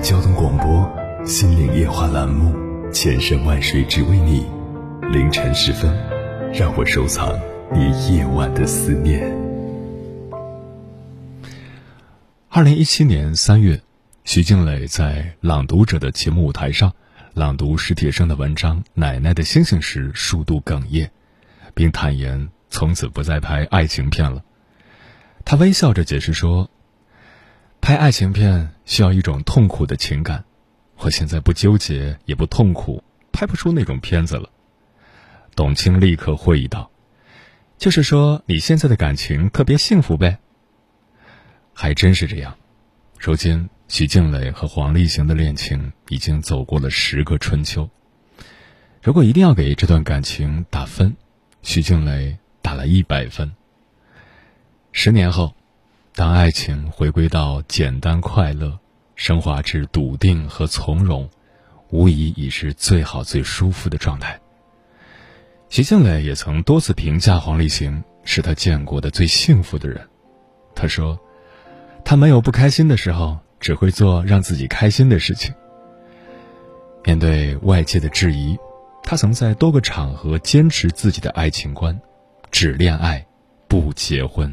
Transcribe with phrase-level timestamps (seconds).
[0.00, 0.66] 交通广播
[1.26, 2.54] 《心灵夜话》栏目，
[2.92, 4.46] 千山万水只为你。
[5.12, 5.92] 凌晨时分，
[6.52, 7.36] 让我收藏
[7.72, 9.20] 你夜晚的思念。
[12.48, 13.80] 二零一七年三月，
[14.24, 16.92] 徐静蕾在《朗读者》的节目舞台上
[17.34, 21.10] 朗读史铁生的文章《奶奶的星星》时，数度哽咽，
[21.74, 24.42] 并坦言从此不再拍爱情片了。
[25.44, 26.70] 他微笑着解释说。
[27.88, 30.44] 拍爱情片需要一种痛苦的情感，
[30.98, 34.50] 我现在不纠结也不痛苦，拍不出那种片子了。
[35.56, 36.90] 董卿立刻会意道
[37.78, 40.38] ：“就是说你现在的感情特别幸福呗。”
[41.72, 42.54] 还真是这样。
[43.18, 47.88] 如今，徐静蕾和黄立行的恋情已经走过了十个春秋。
[49.02, 51.16] 如果一定要给这段感情打分，
[51.62, 53.50] 徐静蕾打了一百分。
[54.92, 55.54] 十年后。
[56.18, 58.76] 当爱情回归到简单快乐，
[59.14, 61.30] 升华至笃定和从容，
[61.90, 64.36] 无疑已是最好最舒服的状态。
[65.68, 70.04] 徐静蕾也曾多次评价黄立行是他见过的最幸福的人。
[70.74, 71.16] 他说
[72.04, 75.54] ：“他没有不开心的时候，只会做让自己开心的事情。”
[77.06, 78.58] 面对外界的质疑，
[79.04, 81.96] 他曾在多个场合坚持自己的爱情观：
[82.50, 83.24] 只恋爱，
[83.68, 84.52] 不结婚。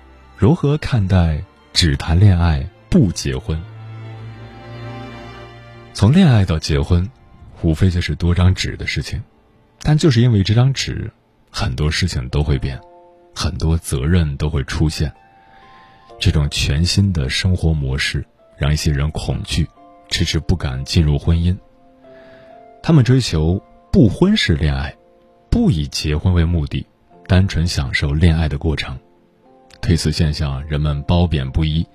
[0.41, 1.39] 如何看待
[1.71, 3.61] 只谈恋爱不结婚？
[5.93, 7.07] 从恋爱到结婚，
[7.61, 9.21] 无非就是多张纸的事情，
[9.83, 11.11] 但就是因为这张纸，
[11.51, 12.81] 很多事情都会变，
[13.35, 15.13] 很多责任都会出现。
[16.19, 18.25] 这种全新的生活模式
[18.57, 19.67] 让一些人恐惧，
[20.09, 21.55] 迟迟不敢进入婚姻。
[22.81, 24.91] 他们追求不婚式恋爱，
[25.51, 26.83] 不以结婚为目的，
[27.27, 28.97] 单纯享受恋爱的过程。
[29.81, 31.85] 对此现象，人们褒贬不一，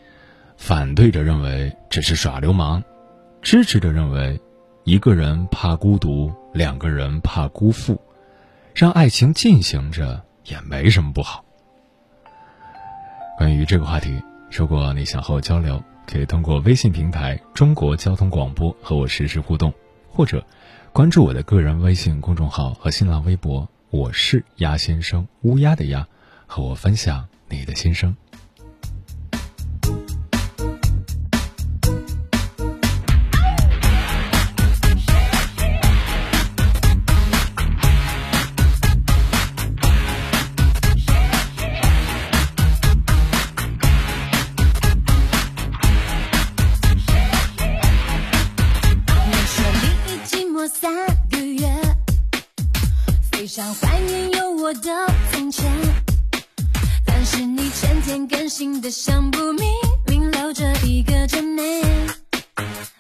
[0.57, 2.83] 反对者认为这是耍流氓，
[3.41, 4.39] 支持者认为，
[4.85, 7.99] 一个人怕孤独，两个人怕辜负，
[8.75, 11.45] 让爱情进行着也没什么不好。
[13.39, 14.21] 关于这个话题，
[14.51, 19.73] 如果你想和我交流，可以通过微信平台“中国交通广播”和我实时互动，
[20.11, 20.45] 或者
[20.93, 26.07] 关注我的个人微信公众号和新浪微博，我是鸭先生，乌鸦的鸭，
[26.47, 27.27] 和我分享。
[27.49, 28.15] 你的心声。
[49.29, 50.93] 你说你已寂寞三
[51.31, 51.69] 个月，
[53.31, 54.91] 非常怀念有我的
[55.33, 56.06] 从前。
[57.79, 59.71] 前天更新的想不明，
[60.07, 61.83] 明留着一个真名。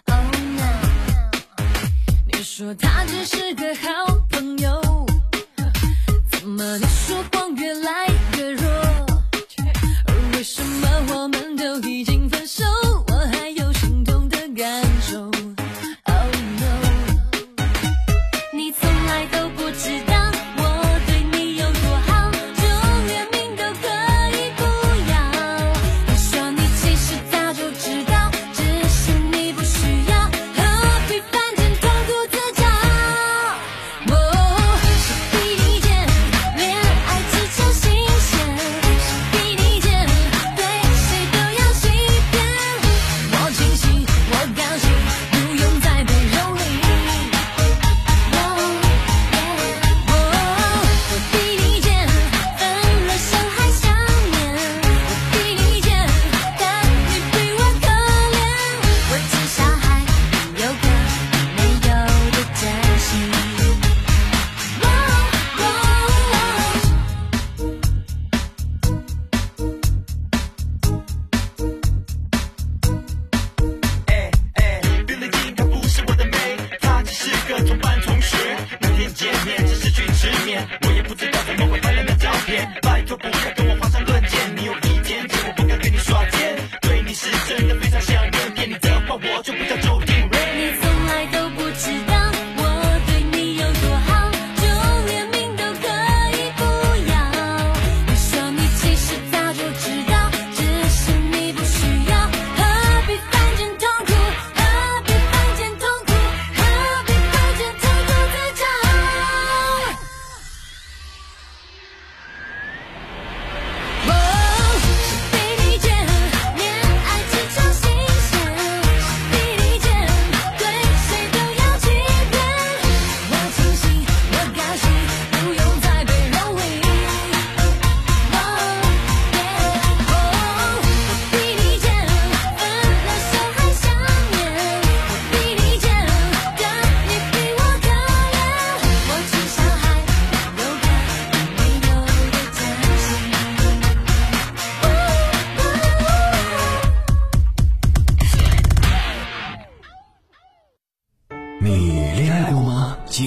[0.05, 0.19] Oh
[0.55, 1.31] no，
[2.31, 5.06] 你说他只是个好朋友，
[6.31, 8.06] 怎么你说谎越来？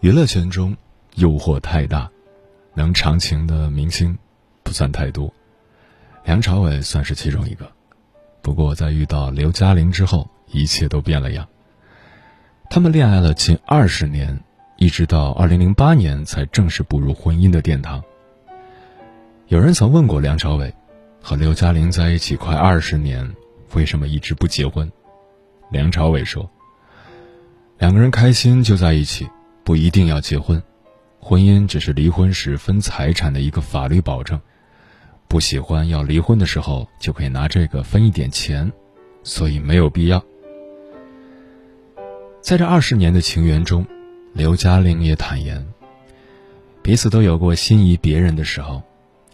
[0.00, 0.76] 娱乐圈中，
[1.16, 2.08] 诱惑太大，
[2.72, 4.16] 能长情的明星
[4.62, 5.34] 不算太多。
[6.24, 7.68] 梁朝伟算是其中一个，
[8.40, 11.48] 不过在遇到刘嘉玲之后，一切都变了样。
[12.70, 14.40] 他们恋爱了近二十年，
[14.76, 18.00] 一直到二零零八年才正式步入婚姻的殿堂。
[19.48, 20.72] 有人曾问过梁朝伟，
[21.20, 23.34] 和刘嘉玲在一起快二十年，
[23.74, 24.88] 为什么一直不结婚？
[25.72, 26.48] 梁朝伟说
[27.78, 29.28] ：“两个人开心就在一起。”
[29.68, 30.62] 不一定要结婚，
[31.20, 34.40] 婚姻只是离婚时分财产的一个法律保证。
[35.28, 38.72] 不喜欢要离婚的时候，就可以拿这个分一点钱，
[39.22, 40.24] 所以没有必要。
[42.40, 43.84] 在这二十年的情缘中，
[44.32, 45.62] 刘嘉玲也坦言，
[46.80, 48.82] 彼此都有过心仪别人的时候，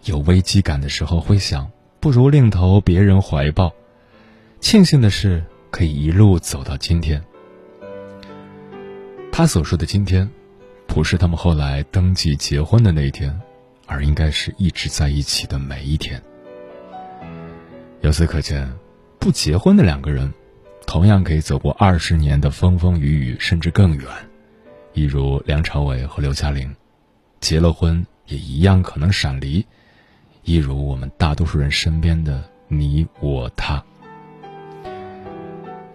[0.03, 1.71] 有危机感的时候会想，
[2.01, 3.71] 不如另投别人怀抱。
[4.59, 7.23] 庆幸的是，可以一路走到今天。
[9.37, 10.31] 他所说的今天，
[10.87, 13.37] 不是他们后来登记结婚的那一天，
[13.85, 16.23] 而应该是一直在一起的每一天。
[17.99, 18.73] 由此可见，
[19.19, 20.33] 不结婚的两个人，
[20.87, 24.07] 同样可以走过二十年的风风雨雨，甚至更远。
[24.93, 26.73] 一如梁朝伟和刘嘉玲，
[27.41, 29.61] 结了婚也一样可能闪离；
[30.43, 33.83] 一如我们大多数人身边的你我他。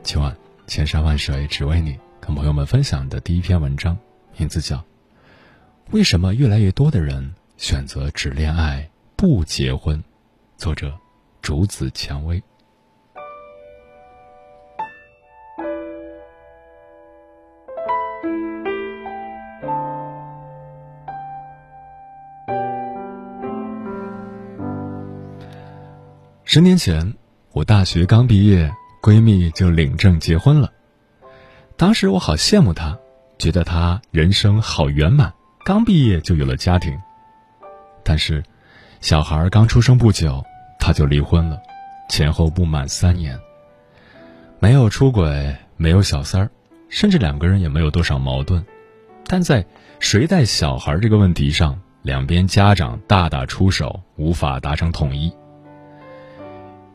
[0.03, 1.99] 今晚千山万水只为你。
[2.35, 3.97] 朋友们分享的第一篇文章，
[4.37, 4.77] 名字叫
[5.91, 9.99] 《为什么越来越多的人选择只恋爱不结婚》，
[10.57, 10.93] 作者
[11.43, 12.43] 竹子蔷薇。
[26.45, 27.15] 十年前，
[27.53, 30.73] 我大学刚毕业，闺蜜就领证结婚了。
[31.81, 32.99] 当时我好羡慕他，
[33.39, 35.33] 觉得他人生好圆满，
[35.65, 36.95] 刚毕业就有了家庭。
[38.05, 38.45] 但是，
[39.01, 40.45] 小孩刚出生不久，
[40.79, 41.59] 他就离婚了，
[42.11, 43.41] 前后不满三年。
[44.59, 46.51] 没有出轨，没有小三儿，
[46.91, 48.63] 甚至两个人也没有多少矛盾，
[49.25, 49.65] 但在
[50.01, 55.33] 谁带小孩这个问题上，两边家长大打出手，无法达成统一。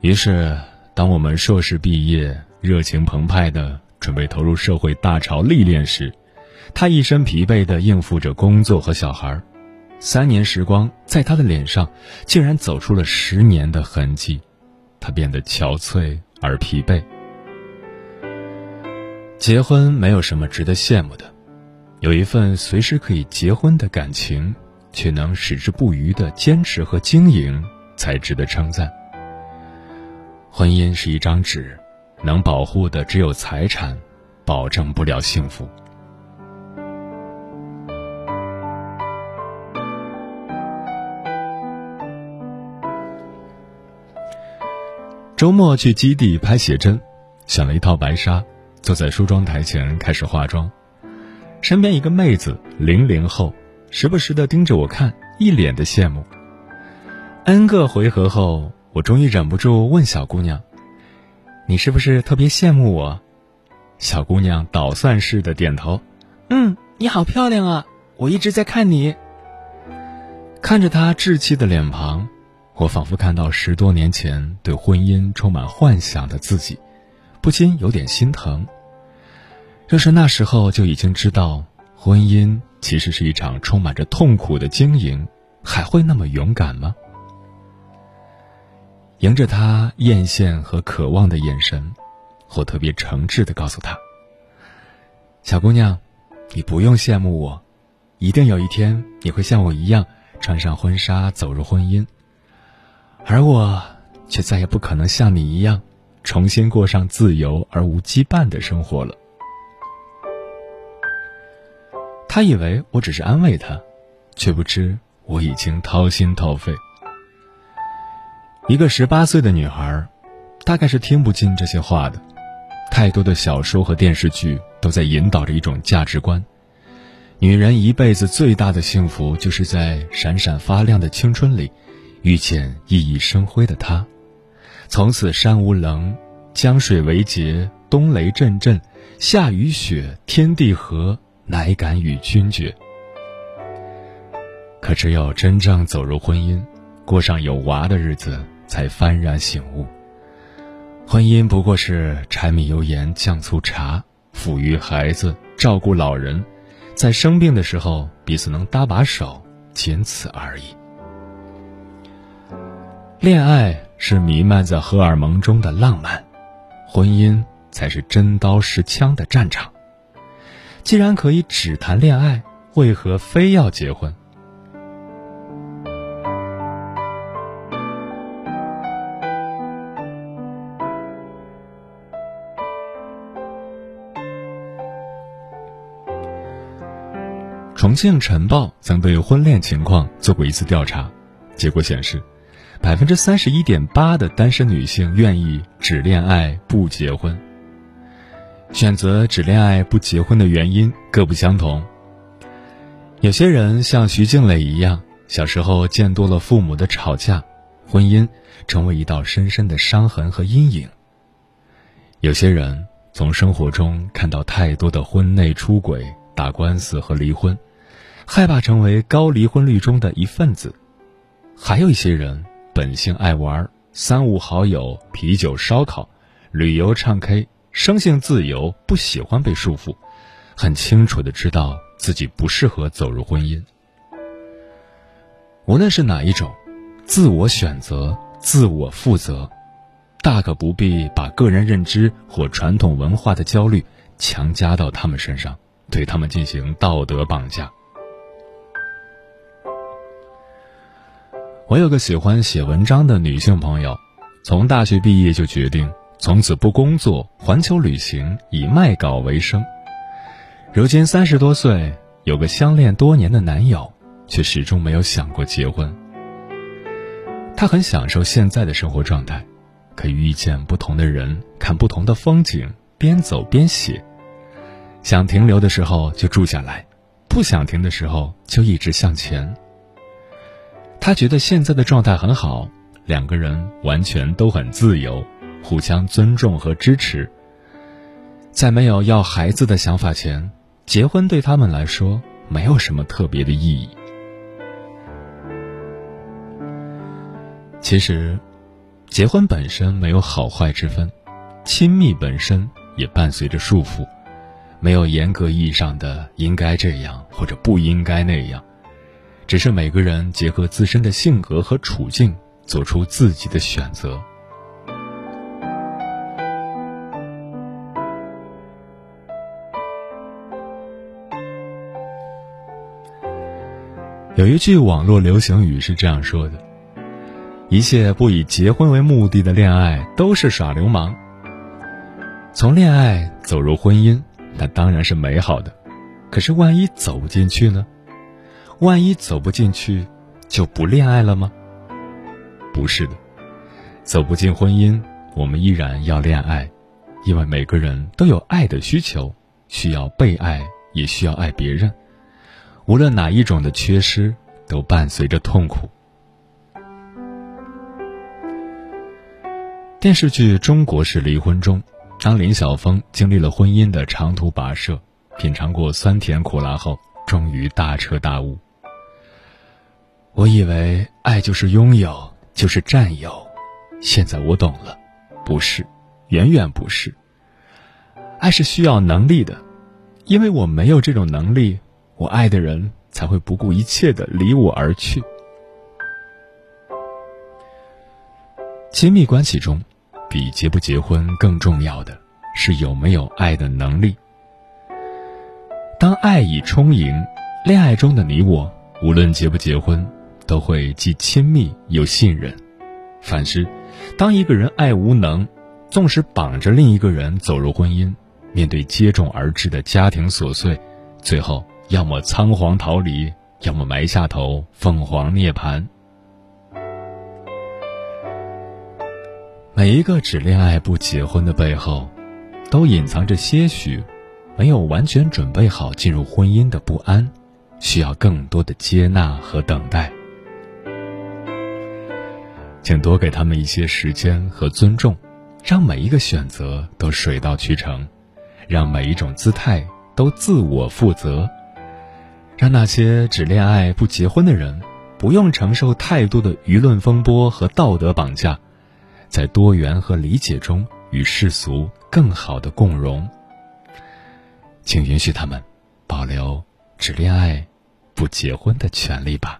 [0.01, 0.56] 于是，
[0.94, 3.80] 当我们硕士毕业，热情澎湃的。
[4.05, 6.13] 准备投入社会大潮历练时，
[6.75, 9.41] 他一身疲惫地应付着工作和小孩
[10.00, 11.89] 三年时光，在他的脸上
[12.27, 14.39] 竟然走出了十年的痕迹。
[15.00, 17.03] 他变得憔悴而疲惫。
[19.39, 21.25] 结婚没有什么值得羡慕的，
[22.00, 24.53] 有一份随时可以结婚的感情，
[24.91, 27.59] 却能矢志不渝的坚持和经营，
[27.97, 28.88] 才值得称赞。
[30.51, 31.75] 婚姻是一张纸。
[32.24, 33.98] 能保护的只有财产，
[34.45, 35.67] 保证不了幸福。
[45.36, 47.00] 周末去基地拍写真，
[47.45, 48.43] 选了一套白纱，
[48.81, 50.72] 坐在梳妆台前开始化妆。
[51.62, 53.53] 身边一个妹子，零零后，
[53.91, 56.24] 时不时的盯着我看，一脸的羡慕。
[57.43, 60.62] N 个回合后，我终于忍不住问小姑娘。
[61.67, 63.19] 你是不是特别羡慕我？
[63.98, 66.00] 小姑娘捣蒜似的点头。
[66.50, 67.86] 嗯，你好漂亮啊！
[68.17, 69.15] 我一直在看你。
[70.62, 72.27] 看着她稚气的脸庞，
[72.75, 76.77] 我仿佛看到十多年前对婚姻充满幻想的自己，
[77.41, 78.67] 不禁有点心疼。
[79.88, 81.63] 若是那时候就已经知道
[81.95, 85.27] 婚姻其实是一场充满着痛苦的经营，
[85.63, 86.93] 还会那么勇敢吗？
[89.19, 91.93] 迎着他艳羡和渴望的眼神，
[92.53, 93.98] 我特别诚挚的告诉他
[95.41, 95.98] ：“小姑娘，
[96.53, 97.63] 你不用羡慕我，
[98.17, 100.05] 一定有一天你会像我一样
[100.41, 102.05] 穿上婚纱走入婚姻，
[103.25, 103.81] 而我
[104.27, 105.81] 却再也不可能像你一样
[106.24, 109.15] 重新过上自由而无羁绊的生活了。
[112.27, 113.79] 他以为我只是安慰他，
[114.36, 116.75] 却不知我已经掏心掏肺。
[118.67, 120.03] 一个十八岁的女孩，
[120.63, 122.19] 大概是听不进这些话的。
[122.89, 126.43] 太多的小说和电视剧都在引导着一种价值观：
[127.38, 131.72] 女人一辈子最大的幸福，就是在闪闪发亮的青春里，
[132.24, 134.03] 遇见熠熠生辉的他，
[134.88, 136.15] 从此山无棱，
[136.55, 138.81] 江水为竭，冬雷阵阵，
[139.19, 142.75] 夏雨雪，天地合，乃敢与君绝。
[144.81, 146.60] 可只有真正走入婚姻，
[147.05, 148.43] 过上有娃的日子。
[148.67, 149.86] 才幡然醒悟，
[151.07, 154.03] 婚姻不过是柴米油盐酱醋茶，
[154.34, 156.43] 抚育孩子，照顾老人，
[156.95, 159.41] 在生病的时候彼此能搭把手，
[159.74, 160.63] 仅此而已。
[163.19, 166.24] 恋爱是弥漫在荷尔蒙中的浪漫，
[166.88, 169.72] 婚姻才是真刀实枪的战场。
[170.84, 172.43] 既然可以只谈恋爱，
[172.75, 174.13] 为何非要结婚？
[187.86, 191.08] 重庆晨报曾对婚恋情况做过一次调查，
[191.56, 192.20] 结果显示，
[192.82, 197.39] 百分之三十一点八的单身女性愿意只恋爱不结婚。
[198.72, 201.84] 选择只恋爱不结婚的原因各不相同。
[203.22, 207.44] 有些人像徐静蕾一样，小时候见多了父母的吵架，
[207.88, 208.27] 婚姻
[208.65, 210.89] 成为一道深深的伤痕和阴影。
[212.22, 216.04] 有些人从生活中看到太多的婚内出轨、
[216.36, 217.56] 打官司和离婚。
[218.25, 220.74] 害怕成为高离婚率中的一份子，
[221.58, 226.10] 还有一些人本性爱玩，三五好友啤酒烧烤，
[226.51, 229.96] 旅游唱 K，生性自由，不喜欢被束缚，
[230.55, 233.63] 很清楚的知道自己不适合走入婚姻。
[235.65, 236.51] 无论是哪一种，
[237.05, 239.50] 自我选择，自我负责，
[240.22, 243.86] 大可不必把个人认知或传统文化的焦虑
[244.17, 245.55] 强加到他们身上，
[245.89, 247.72] 对他们进行道德绑架。
[251.67, 253.98] 我有个喜欢写文章的女性朋友，
[254.43, 259.65] 从大学毕业就决定从此不工作，环球旅行，以卖稿为生。
[260.72, 261.91] 如今三十多岁，
[262.24, 263.91] 有个相恋多年的男友，
[264.27, 265.91] 却始终没有想过结婚。
[267.57, 269.43] 她很享受现在的生活状态，
[269.95, 274.03] 可以遇见不同的人，看不同的风景，边走边写。
[275.01, 276.86] 想停留的时候就住下来，
[277.27, 279.51] 不想停的时候就一直向前。
[281.05, 282.67] 他觉得现在的状态很好，
[283.05, 285.24] 两个人完全都很自由，
[285.62, 287.29] 互相尊重和支持。
[288.50, 290.50] 在没有要孩子的想法前，
[290.88, 293.88] 结婚对他们来说没有什么特别的意义。
[297.81, 298.39] 其实，
[299.07, 301.07] 结婚本身没有好坏之分，
[301.63, 304.07] 亲密本身也伴随着束缚，
[304.79, 308.64] 没有严格意义上的应该这样或者不应该那样。
[309.47, 312.35] 只是每个人结合自身的性格和处境，
[312.65, 314.19] 做出自己的选择。
[324.35, 326.53] 有一句网络流行语是这样说的
[327.69, 331.15] ：“一切不以结婚为目的的恋爱都是耍流氓。”
[332.51, 334.21] 从恋爱走入婚姻，
[334.57, 335.71] 那当然是美好的，
[336.31, 337.85] 可是万一走不进去呢？
[338.79, 340.05] 万一走不进去，
[340.50, 341.51] 就不恋爱了吗？
[342.74, 343.13] 不是的，
[344.03, 345.01] 走不进婚姻，
[345.34, 346.70] 我们依然要恋爱，
[347.25, 349.34] 因为每个人都有爱的需求，
[349.70, 350.62] 需要被爱，
[350.94, 351.89] 也需要爱别人。
[352.86, 354.36] 无论哪一种的缺失，
[354.67, 355.89] 都伴随着痛苦。
[360.01, 361.82] 电视剧《中国式离婚》中，
[362.20, 365.00] 当林晓峰经历了婚姻的长途跋涉，
[365.38, 368.58] 品尝过酸甜苦辣后，终于大彻大悟。
[370.36, 373.48] 我以为爱就是拥有，就是占有，
[374.01, 374.98] 现在我懂了，
[375.46, 375.88] 不是，
[376.27, 377.15] 远远不是。
[378.38, 379.58] 爱是需要能力的，
[380.25, 381.80] 因为我没有这种能力，
[382.18, 385.24] 我爱的人才会不顾一切的离我而去。
[388.92, 389.82] 亲密关系中，
[390.30, 392.18] 比结不结婚更重要的
[392.58, 394.13] 是有没有爱的能力。
[395.98, 397.15] 当爱已充盈，
[397.63, 398.70] 恋爱中的你我，
[399.01, 400.06] 无论结不结婚，
[400.45, 402.55] 都会既亲密又信任。
[403.21, 403.67] 反之，
[404.17, 405.47] 当一个人爱无能，
[405.89, 408.13] 纵使绑着另一个人走入婚姻，
[408.53, 410.79] 面对接踵而至的家庭琐碎，
[411.21, 415.86] 最后要么仓皇逃离，要么埋下头凤凰涅槃。
[419.73, 422.08] 每一个只恋爱不结婚的背后，
[422.69, 424.03] 都隐藏着些许
[424.55, 427.29] 没有完全准备好进入婚姻的不安，
[427.79, 430.12] 需要更多的接纳和等待。
[432.86, 435.17] 请多给他们一些时间和尊重，
[435.63, 438.08] 让每一个选择都水到渠成，
[438.67, 441.50] 让每一种姿态都自我负责，
[442.56, 444.80] 让那些只恋爱不结婚的人
[445.17, 448.60] 不用承受太多的舆论风波和道德绑架。
[449.30, 453.28] 在多元和理解中与世俗更好的共融，
[454.84, 455.60] 请允许他们
[456.06, 456.63] 保留
[457.00, 457.65] 只恋爱
[458.13, 459.60] 不结婚的权利吧。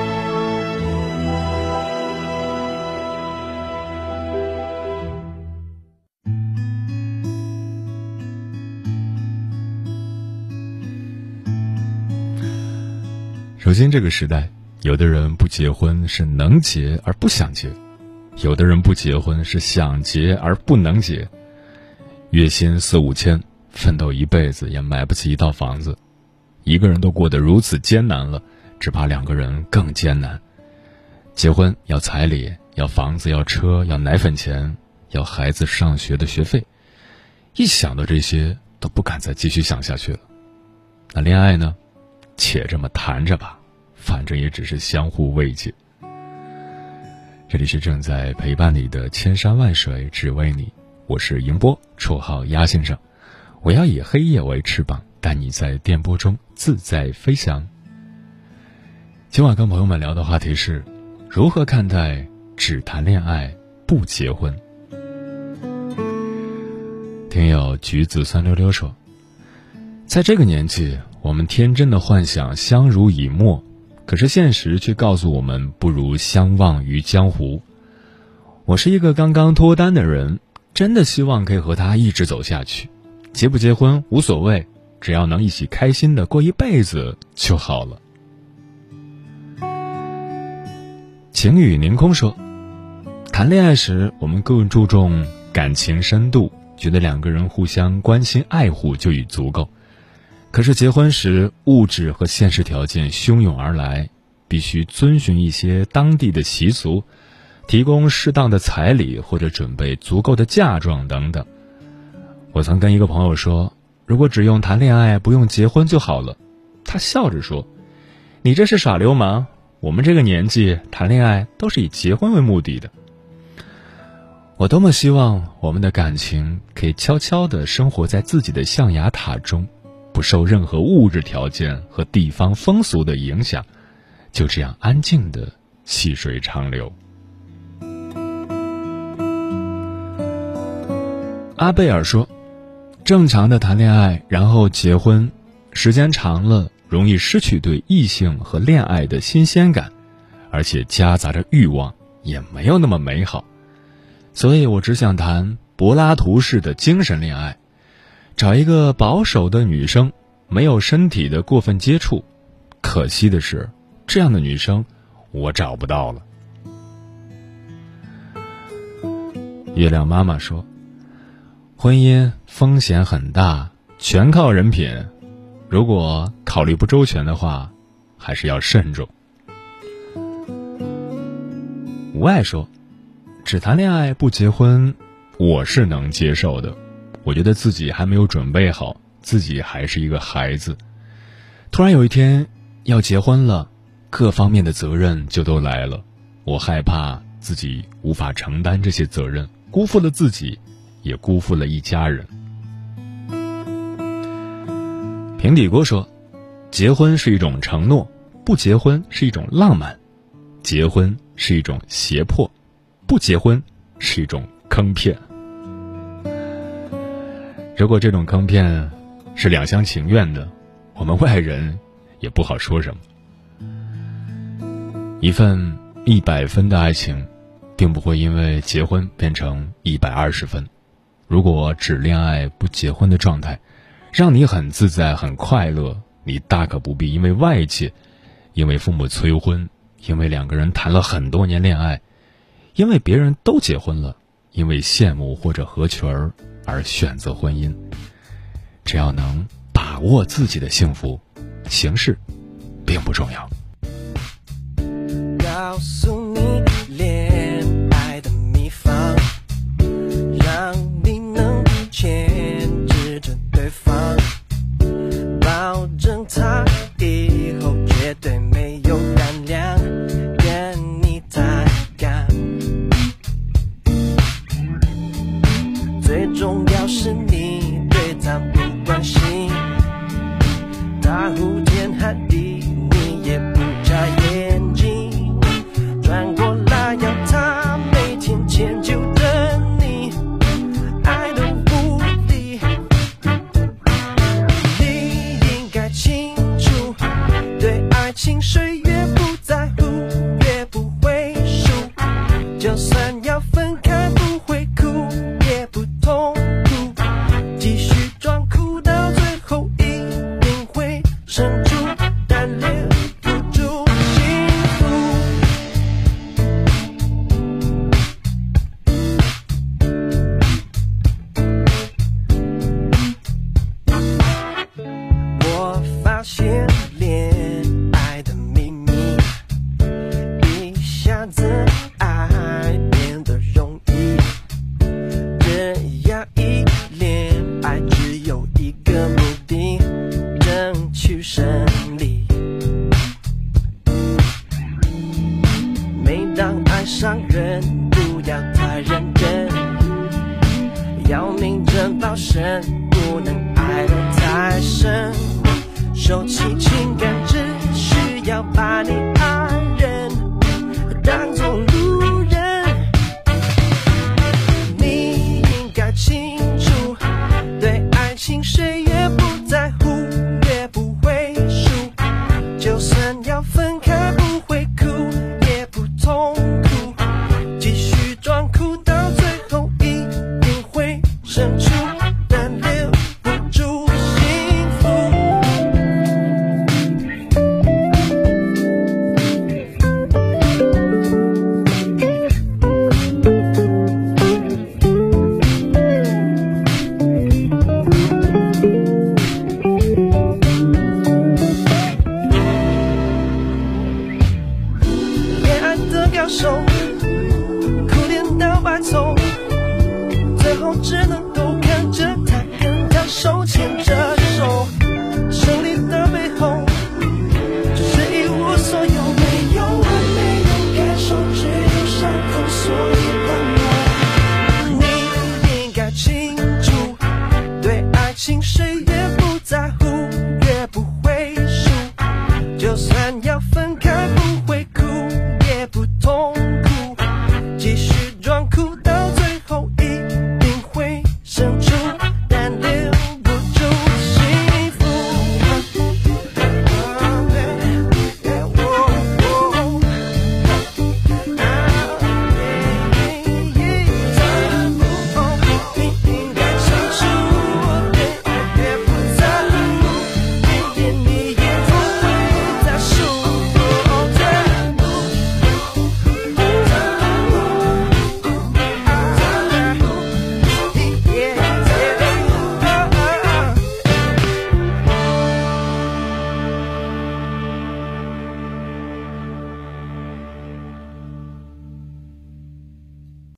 [13.71, 17.71] 如今这个时代，有的人不结婚是能结而不想结，
[18.43, 21.25] 有的人不结婚是想结而不能结。
[22.31, 23.41] 月薪四五千。
[23.69, 25.97] 奋斗一辈子也买不起一套房子，
[26.65, 28.43] 一个人都过得如此艰难了，
[28.77, 30.37] 只怕两个人更艰难。
[31.33, 34.75] 结婚要彩礼，要房子，要车，要奶粉钱，
[35.11, 36.67] 要孩子上学的学费，
[37.55, 40.19] 一想到这些，都不敢再继续想下去了。
[41.13, 41.73] 那恋爱呢？
[42.37, 43.59] 且这么谈着吧，
[44.01, 45.71] 反正也只是相互慰藉。
[47.47, 50.73] 这里是正在陪伴你的千山万水，只为你。
[51.05, 52.97] 我是迎波，绰号鸭先生。
[53.61, 57.67] 我要以黑夜为翅膀，带你在电波中自在飞翔。
[59.29, 60.83] 今晚跟朋友们聊的话题是：
[61.29, 64.57] 如何看待只谈恋爱不结婚？
[67.29, 68.95] 听友橘子酸溜溜说，
[70.07, 73.63] 在这个年纪，我们天真的幻想相濡以沫，
[74.11, 77.61] 可是现实却告诉我们不如相忘于江湖。
[78.65, 80.41] 我是一个刚刚脱单的人，
[80.73, 82.89] 真的希望可以和他一直走下去。
[83.31, 84.67] 结不结婚无所谓，
[84.99, 88.01] 只要能一起开心的过一辈子就好了。
[91.31, 92.35] 晴雨凌空说
[93.31, 99.69] ：“谈恋爱时，我们更注重感情深度，觉得两个人互相关心爱护就已足够。
[100.51, 104.09] 可是结婚时，物质和现实条件汹涌而来，
[104.49, 107.03] 必须遵循一些当地的习俗，
[107.67, 111.45] 提供适当的彩礼或者准备足够的嫁妆等等。”
[112.51, 113.71] 我曾跟一个朋友说
[114.05, 116.35] ：“如果只用谈恋爱，不用结婚就好了。”
[116.83, 117.65] 他笑着说
[118.43, 119.45] ：“你这是耍流氓！
[119.79, 122.91] 我们这个年纪谈恋爱都是以结婚为目的的。”
[124.57, 129.65] 我多么希望我们的感情可以悄悄地生活在自己的象牙塔中，
[130.21, 133.65] 不受任何物质条件和地方风俗的影响，
[134.31, 135.51] 就这样安静的
[135.83, 136.93] 细水长流。
[141.55, 142.29] 阿贝尔说。
[143.03, 145.31] 正常的谈恋爱，然后结婚，
[145.73, 149.91] 时间长了容易失去对异性和恋爱的新鲜感，
[150.51, 153.43] 而且夹杂着欲望，也没有那么美好。
[154.35, 157.57] 所以我只想谈柏拉图式的精神恋爱，
[158.35, 160.11] 找一个保守的女生，
[160.47, 162.23] 没有身体的过分接触。
[162.81, 163.69] 可惜的是，
[164.07, 164.85] 这样的女生
[165.31, 166.21] 我找不到了。
[169.75, 170.65] 月亮妈妈说。
[171.77, 175.03] 婚姻风险很大，全靠人品。
[175.67, 177.71] 如果考虑不周全的话，
[178.19, 179.09] 还是要慎重。
[182.13, 182.67] 无爱说，
[183.43, 184.93] 只谈恋爱不结婚，
[185.39, 186.77] 我是能接受的。
[187.23, 190.77] 我觉得自己还没有准备好，自己还是一个孩子。
[191.71, 192.47] 突然有一天
[192.83, 193.69] 要结婚了，
[194.09, 196.03] 各方面的责任就都来了。
[196.43, 200.59] 我害怕自己无法承担这些责任，辜负了自己。
[201.03, 202.27] 也辜负了一家人。
[205.39, 206.07] 平底锅说
[206.69, 208.07] ：“结婚是一种承诺，
[208.45, 209.97] 不结婚是一种浪漫。
[210.61, 212.47] 结婚是一种胁迫，
[213.07, 213.59] 不结婚
[213.97, 215.17] 是一种坑骗。
[217.77, 218.91] 如果这种坑骗
[219.33, 220.47] 是两厢情愿的，
[220.93, 221.79] 我们外人
[222.19, 222.99] 也不好说什么。
[225.19, 227.25] 一份一百分的爱情，
[227.75, 230.67] 并不会因为结婚变成一百二十分。
[231.27, 233.59] 如果只恋爱不结婚的状态，
[234.11, 237.91] 让你很自在、很快乐，你大可不必因为外界，
[238.53, 239.69] 因为父母催婚，
[240.05, 242.01] 因为两个人谈了很多年恋爱，
[242.75, 244.17] 因为别人都结婚了，
[244.51, 246.31] 因为羡慕或者合群儿
[246.65, 247.73] 而选择婚姻。
[248.83, 251.19] 只要能把握自己的幸福，
[251.69, 252.17] 形式
[252.85, 253.49] 并不重要。